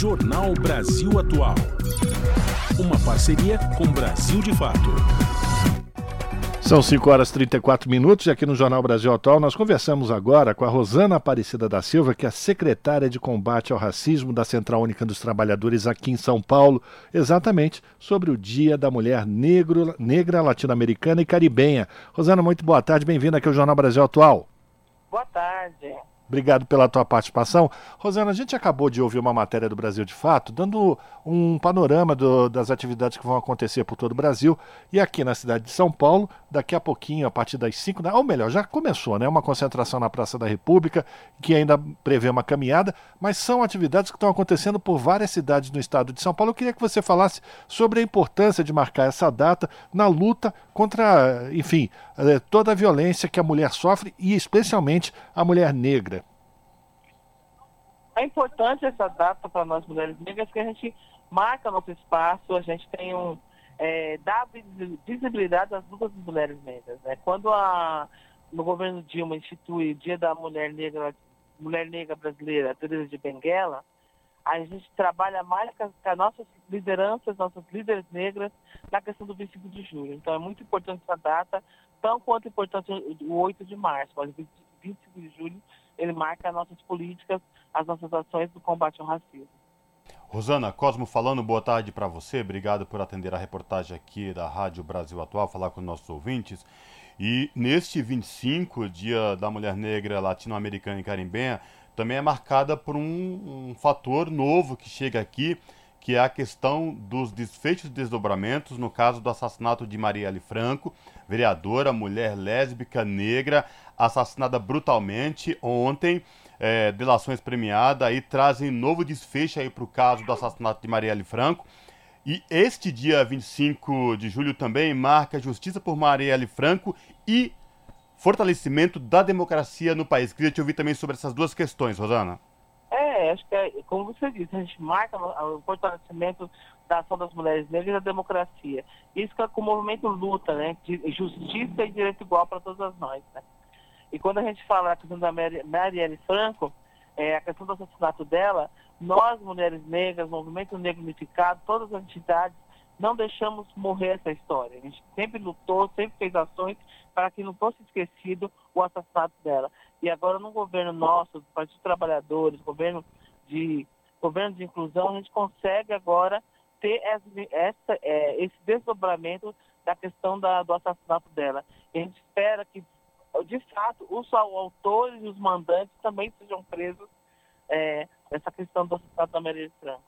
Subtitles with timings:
[0.00, 1.54] Jornal Brasil Atual.
[2.78, 4.88] Uma parceria com Brasil de Fato.
[6.62, 10.54] São 5 horas e 34 minutos e aqui no Jornal Brasil Atual nós conversamos agora
[10.54, 14.42] com a Rosana Aparecida da Silva, que é a secretária de combate ao racismo da
[14.42, 19.94] Central Única dos Trabalhadores aqui em São Paulo, exatamente sobre o Dia da Mulher Negro,
[19.98, 21.86] Negra, Latino-Americana e Caribenha.
[22.14, 24.48] Rosana, muito boa tarde, bem-vinda aqui ao Jornal Brasil Atual.
[25.10, 25.94] Boa tarde.
[26.30, 27.68] Obrigado pela tua participação.
[27.98, 30.96] Rosana, a gente acabou de ouvir uma matéria do Brasil de Fato, dando
[31.26, 34.56] um panorama do, das atividades que vão acontecer por todo o Brasil.
[34.92, 38.14] E aqui na cidade de São Paulo, daqui a pouquinho, a partir das 5 da.
[38.14, 39.26] Ou melhor, já começou, né?
[39.26, 41.04] Uma concentração na Praça da República,
[41.42, 45.80] que ainda prevê uma caminhada, mas são atividades que estão acontecendo por várias cidades no
[45.80, 46.50] estado de São Paulo.
[46.50, 51.48] Eu queria que você falasse sobre a importância de marcar essa data na luta contra,
[51.52, 56.19] enfim, eh, toda a violência que a mulher sofre e especialmente a mulher negra.
[58.20, 60.94] É importante essa data para nós mulheres negras, porque a gente
[61.30, 63.38] marca nosso espaço, a gente tem um.
[63.78, 64.46] É, dá
[65.06, 67.00] visibilidade às lutas das mulheres negras.
[67.00, 67.16] Né?
[67.24, 68.06] Quando a,
[68.52, 71.14] no governo Dilma institui o Dia da Mulher Negra,
[71.58, 73.82] Mulher Negra Brasileira, Teresa de Benguela,
[74.44, 78.52] a gente trabalha mais com, as nossas lideranças, nossas líderes negras,
[78.92, 80.12] na questão do 25 de julho.
[80.12, 81.64] Então é muito importante essa data,
[82.02, 84.46] tão quanto importante o 8 de março, mas o
[84.82, 85.62] 25 de julho
[86.00, 87.40] ele marca as nossas políticas,
[87.72, 89.48] as nossas ações do combate ao racismo.
[90.28, 92.40] Rosana, Cosmo falando, boa tarde para você.
[92.40, 96.64] Obrigado por atender a reportagem aqui da Rádio Brasil Atual, falar com nossos ouvintes.
[97.18, 101.60] E neste 25, Dia da Mulher Negra Latino-Americana e Carimbenha,
[101.94, 105.58] também é marcada por um, um fator novo que chega aqui,
[106.00, 110.94] que é a questão dos desfechos e desdobramentos no caso do assassinato de Marielle Franco,
[111.28, 113.64] vereadora, mulher lésbica, negra,
[113.96, 116.22] assassinada brutalmente ontem.
[116.58, 121.24] É, delações premiadas aí trazem novo desfecho aí para o caso do assassinato de Marielle
[121.24, 121.66] Franco.
[122.24, 126.94] E este dia 25 de julho também marca justiça por Marielle Franco
[127.26, 127.52] e
[128.16, 130.32] fortalecimento da democracia no país.
[130.32, 132.38] Queria te ouvir também sobre essas duas questões, Rosana.
[133.32, 136.50] Acho que é, como você disse, a gente marca o fortalecimento
[136.88, 138.84] da ação das mulheres negras e da democracia.
[139.14, 140.76] Isso que é com o movimento luta, né?
[140.84, 143.42] De justiça e direito igual para todas nós, né?
[144.12, 146.72] E quando a gente fala a questão da Marielle Franco,
[147.16, 148.70] é, a questão do assassinato dela,
[149.00, 152.56] nós, mulheres negras, Movimento Negro Unificado, todas as entidades,
[152.98, 154.78] não deixamos morrer essa história.
[154.78, 156.76] A gente sempre lutou, sempre fez ações
[157.14, 159.70] para que não fosse esquecido o assassinato dela.
[160.02, 163.04] E agora, no governo nosso, do Partido Trabalhadores, governo
[163.50, 163.86] de,
[164.22, 166.42] governo de inclusão, a gente consegue agora
[166.80, 167.00] ter
[167.52, 171.64] essa, é, esse desdobramento da questão da, do assassinato dela.
[171.92, 172.82] E a gente espera que,
[173.44, 177.08] de fato, os autores e os mandantes também sejam presos
[177.68, 180.02] é, nessa questão do assassinato da Maria Franco.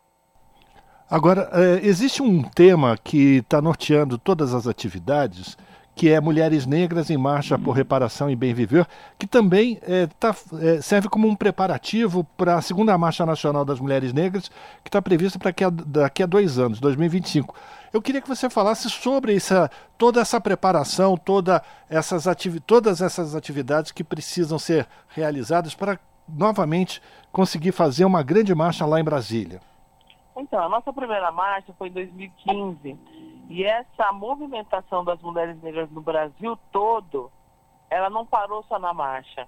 [1.11, 5.59] Agora, é, existe um tema que está norteando todas as atividades,
[5.95, 8.87] que é Mulheres Negras em Marcha por Reparação e Bem Viver,
[9.19, 13.79] que também é, tá, é, serve como um preparativo para a segunda Marcha Nacional das
[13.79, 14.49] Mulheres Negras,
[14.83, 15.53] que está prevista para
[15.87, 17.55] daqui, a dois anos, 2025.
[17.93, 22.25] Eu queria que você falasse sobre essa, toda essa preparação, toda essas
[22.67, 28.99] todas essas atividades que precisam ser realizadas para novamente conseguir fazer uma grande marcha lá
[28.99, 29.61] em Brasília.
[30.35, 32.97] Então, a nossa primeira marcha foi em 2015.
[33.53, 37.31] E essa movimentação das mulheres negras no Brasil todo,
[37.91, 39.47] ela não parou só na marcha.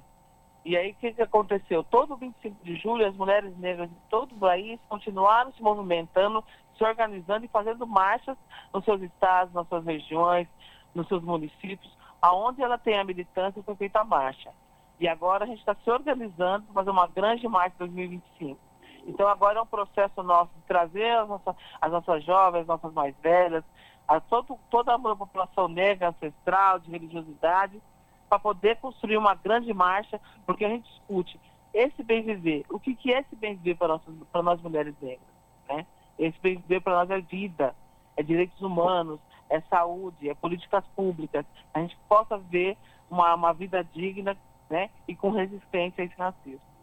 [0.62, 1.82] E aí o que, que aconteceu?
[1.82, 6.44] Todo 25 de julho, as mulheres negras de todo o país continuaram se movimentando,
[6.76, 8.36] se organizando e fazendo marchas
[8.74, 10.46] nos seus estados, nas suas regiões,
[10.94, 14.52] nos seus municípios, aonde ela tem a militância foi feita a marcha.
[15.00, 18.60] E agora a gente está se organizando para fazer uma grande marcha em 2025.
[19.06, 22.92] Então agora é um processo nosso de trazer as nossas, as nossas jovens, as nossas
[22.92, 23.64] mais velhas,
[24.06, 27.80] a todo, toda a população negra, ancestral, de religiosidade,
[28.28, 31.38] para poder construir uma grande marcha, porque a gente discute
[31.72, 32.64] esse bem viver.
[32.70, 35.26] O que, que é esse bem viver para nós, mulheres negras?
[35.68, 35.86] Né?
[36.18, 37.74] Esse bem viver para nós é vida,
[38.16, 39.18] é direitos humanos,
[39.50, 41.44] é saúde, é políticas públicas.
[41.72, 42.76] A gente possa ver
[43.10, 44.36] uma, uma vida digna
[44.70, 44.88] né?
[45.08, 46.73] e com resistência a esse racismo.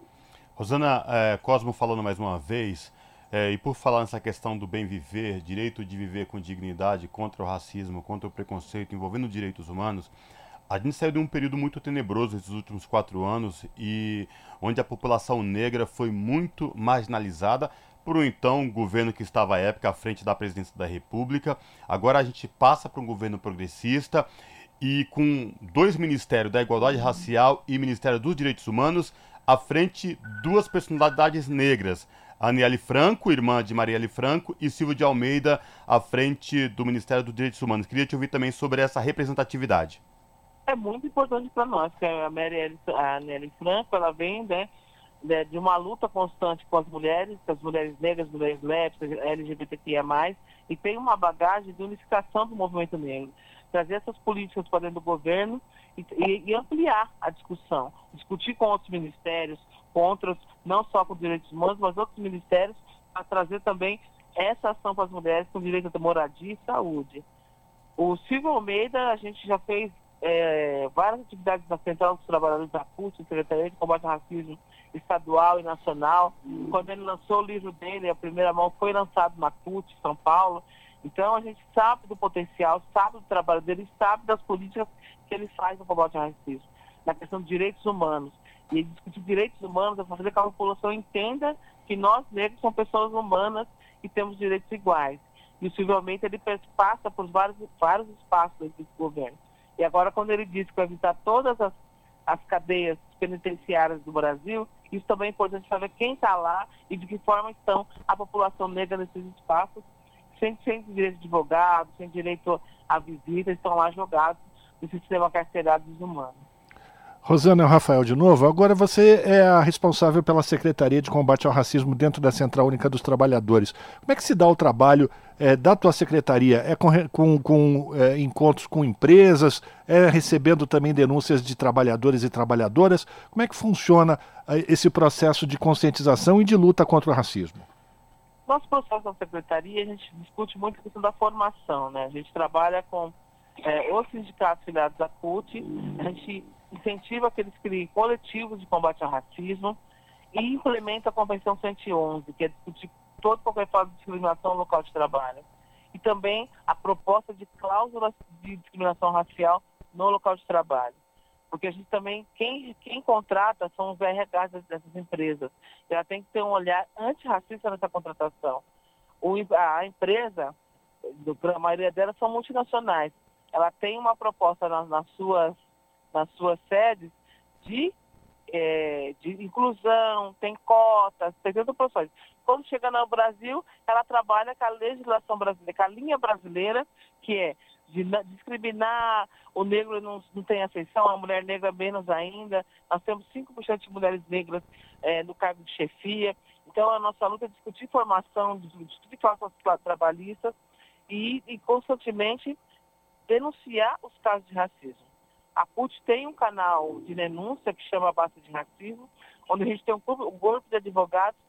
[0.62, 2.94] Rosana é, Cosmo falando mais uma vez,
[3.32, 7.42] é, e por falar nessa questão do bem viver, direito de viver com dignidade, contra
[7.42, 10.12] o racismo, contra o preconceito, envolvendo direitos humanos,
[10.70, 14.28] a gente saiu de um período muito tenebroso esses últimos quatro anos e
[14.62, 17.72] onde a população negra foi muito marginalizada
[18.06, 21.58] por um então governo que estava à época à frente da presidência da República.
[21.90, 24.28] Agora a gente passa para um governo progressista
[24.80, 29.12] e com dois ministérios da Igualdade Racial e Ministério dos Direitos Humanos,
[29.52, 32.08] à frente duas personalidades negras.
[32.40, 37.36] Aniele Franco, irmã de Marielle Franco, e Silvio de Almeida, à frente do Ministério dos
[37.36, 37.86] Direitos Humanos.
[37.86, 40.02] Queria te ouvir também sobre essa representatividade.
[40.66, 42.28] É muito importante para nós, que a
[42.96, 44.48] a Aniele Franco, ela vem
[45.22, 50.04] né, de uma luta constante com as mulheres, com as mulheres negras, mulheres lésbicas, LGBTQIA+,
[50.70, 53.34] e tem uma bagagem de unificação do movimento negro.
[53.72, 55.62] Trazer essas políticas para dentro do governo
[55.98, 57.92] e, e, e ampliar a discussão.
[58.14, 59.60] Discutir com outros ministérios,
[59.94, 62.76] com outros, não só com direitos humanos, mas outros ministérios,
[63.14, 64.00] para trazer também
[64.36, 67.24] essa ação para as mulheres com direito a moradia e saúde.
[67.98, 69.92] O Silvio Almeida, a gente já fez
[70.22, 74.58] é, várias atividades na Central dos Trabalhadores da CUT, Secretaria de Combate ao Racismo
[74.94, 76.34] estadual e nacional.
[76.70, 80.64] Quando ele lançou o livro dele, a primeira mão foi lançado na CUT, São Paulo.
[81.04, 84.88] Então a gente sabe do potencial, sabe do trabalho dele, sabe das políticas
[85.28, 86.68] que ele faz no combate ao racismo,
[87.06, 88.32] na questão de direitos humanos.
[88.72, 91.58] E discutir direitos humanos é fazer com que a população entenda
[91.88, 93.68] que nós negros somos pessoas humanas
[94.04, 95.20] e temos direitos iguais.
[95.62, 96.42] E o Silvio Almeida, ele
[96.76, 99.38] passa por vários, vários espaços desse governo.
[99.78, 101.74] E agora, quando ele disse que vai visitar todas as,
[102.26, 107.06] as cadeias penitenciárias do Brasil, isso também é importante saber quem está lá e de
[107.06, 109.84] que forma estão a população negra nesses espaços,
[110.42, 112.60] sem, sem direito de advogado, sem direito
[112.90, 114.42] à visita, estão lá jogados
[114.82, 116.34] no sistema carcerário desumano.
[117.24, 118.48] Rosana, é o Rafael de novo.
[118.48, 122.90] Agora você é a responsável pela Secretaria de Combate ao Racismo dentro da Central Única
[122.90, 123.72] dos Trabalhadores.
[123.72, 125.08] Como é que se dá o trabalho
[125.40, 126.64] é, da tua secretaria?
[126.66, 129.62] É com, com, com é, encontros com empresas?
[129.88, 133.06] É recebendo também denúncias de trabalhadores e trabalhadoras?
[133.30, 134.18] Como é que funciona
[134.48, 137.62] é, esse processo de conscientização e de luta contra o racismo?
[138.52, 142.04] Nosso processo da secretaria, a gente discute muito a questão da formação, né?
[142.04, 143.14] A gente trabalha com
[143.64, 145.64] é, os sindicatos filiados à CUT,
[145.98, 149.78] a gente incentiva que eles criem coletivos de combate ao racismo
[150.34, 154.84] e implementa a Convenção 111, que é discutir todo qualquer forma de discriminação no local
[154.84, 155.46] de trabalho.
[155.94, 159.64] E também a proposta de cláusulas de discriminação racial
[159.94, 160.96] no local de trabalho.
[161.52, 165.52] Porque a gente também, quem, quem contrata são os RH dessas empresas.
[165.90, 168.64] Ela tem que ter um olhar antirracista nessa contratação.
[169.22, 170.56] O, a empresa,
[171.54, 173.12] a maioria delas são multinacionais.
[173.52, 175.54] Ela tem uma proposta nas, nas suas
[176.14, 177.12] nas suas sedes
[177.64, 177.94] de,
[178.52, 182.10] é, de inclusão, tem cotas, tem tantas profissões.
[182.46, 186.86] Quando chega no Brasil, ela trabalha com a legislação brasileira, com a linha brasileira,
[187.22, 187.56] que é
[187.92, 192.66] de discriminar, o negro não, não tem aceição, a mulher negra menos ainda.
[192.90, 194.64] Nós temos 5% de mulheres negras
[195.02, 196.36] é, no cargo de chefia.
[196.68, 199.52] Então, a nossa luta é discutir formação, discutir classes
[199.84, 200.54] trabalhistas
[201.10, 202.58] e, e constantemente
[203.28, 205.12] denunciar os casos de racismo.
[205.56, 209.10] A CUT tem um canal de denúncia que chama Basta de Racismo,
[209.50, 211.40] onde a gente tem um grupo, um grupo de advogados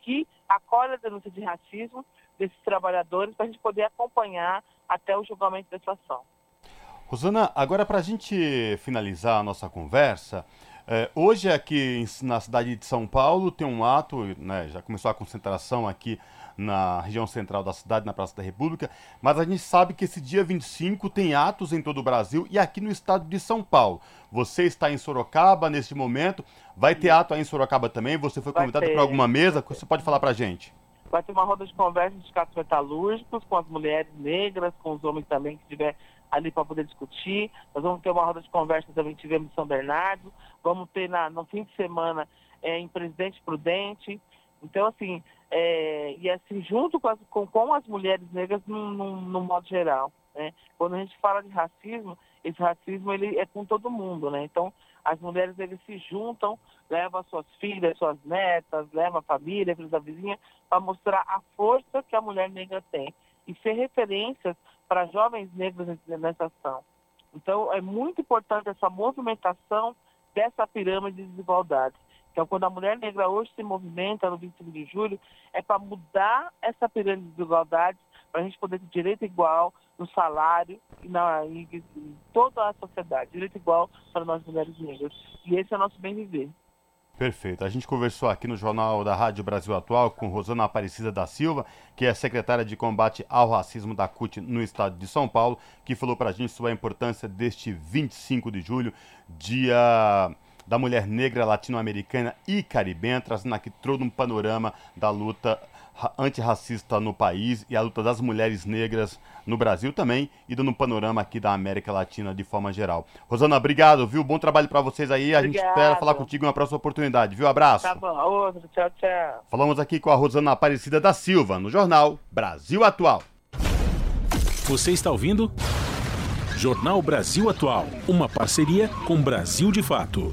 [0.00, 2.04] que acolhe a denúncia de racismo
[2.42, 6.22] desses trabalhadores para a gente poder acompanhar até o julgamento dessa ação.
[7.06, 10.44] Rosana, agora para a gente finalizar a nossa conversa,
[10.88, 15.14] é, hoje aqui na cidade de São Paulo tem um ato, né, já começou a
[15.14, 16.18] concentração aqui
[16.56, 18.90] na região central da cidade, na Praça da República,
[19.20, 22.58] mas a gente sabe que esse dia 25 tem atos em todo o Brasil e
[22.58, 24.00] aqui no estado de São Paulo.
[24.30, 26.44] Você está em Sorocaba neste momento,
[26.76, 30.02] vai ter ato aí em Sorocaba também, você foi convidado para alguma mesa, você pode
[30.02, 30.74] falar para a gente?
[31.12, 35.04] Vai ter uma roda de conversa de casos metalúrgicos com as mulheres negras, com os
[35.04, 35.94] homens também que tiver
[36.30, 37.50] ali para poder discutir.
[37.74, 40.32] Nós vamos ter uma roda de conversa também tivemos em São Bernardo.
[40.64, 42.26] Vamos ter na, no fim de semana
[42.62, 44.18] é, em Presidente Prudente.
[44.62, 48.90] Então, assim, é, e assim, junto com as, com, com as mulheres negras no,
[49.20, 50.10] no, modo geral.
[50.34, 50.54] Né?
[50.78, 54.44] Quando a gente fala de racismo, esse racismo ele é com todo mundo, né?
[54.44, 54.72] Então,
[55.04, 59.90] as mulheres eles se juntam, levam as suas filhas, suas netas, levam a família, filhos
[59.90, 63.12] da vizinha, para mostrar a força que a mulher negra tem
[63.46, 64.56] e ser referências
[64.88, 66.84] para jovens negros nessa ação.
[67.34, 69.96] Então, é muito importante essa movimentação
[70.34, 71.94] dessa pirâmide de desigualdade.
[72.30, 75.20] Então, quando a mulher negra hoje se movimenta no 25 de julho,
[75.52, 77.98] é para mudar essa pirâmide de desigualdade,
[78.30, 82.74] para a gente poder ter direito igual no salário e, na, em, em toda a
[82.74, 85.12] sociedade, direito igual para nós mulheres negras.
[85.46, 86.50] E esse é o nosso bem viver.
[87.16, 87.64] Perfeito.
[87.64, 91.64] A gente conversou aqui no Jornal da Rádio Brasil Atual com Rosana Aparecida da Silva,
[91.94, 95.94] que é secretária de combate ao racismo da CUT no estado de São Paulo, que
[95.94, 98.92] falou para a gente sobre a importância deste 25 de julho,
[99.28, 100.34] dia
[100.66, 105.60] da mulher negra latino-americana e caribenha, trazendo aqui todo um panorama da luta
[106.18, 110.74] antirracista no país e a luta das mulheres negras no Brasil também e dando um
[110.74, 113.06] panorama aqui da América Latina de forma geral.
[113.28, 114.22] Rosana, obrigado, viu?
[114.24, 115.34] Bom trabalho para vocês aí.
[115.34, 117.46] A gente espera falar contigo em uma próxima oportunidade, viu?
[117.46, 117.84] Abraço.
[117.84, 118.62] Tá bom, outro.
[118.72, 119.44] Tchau, tchau.
[119.50, 123.22] Falamos aqui com a Rosana Aparecida da Silva, no jornal Brasil Atual.
[124.66, 125.52] Você está ouvindo?
[126.56, 130.32] Jornal Brasil Atual, uma parceria com Brasil de Fato.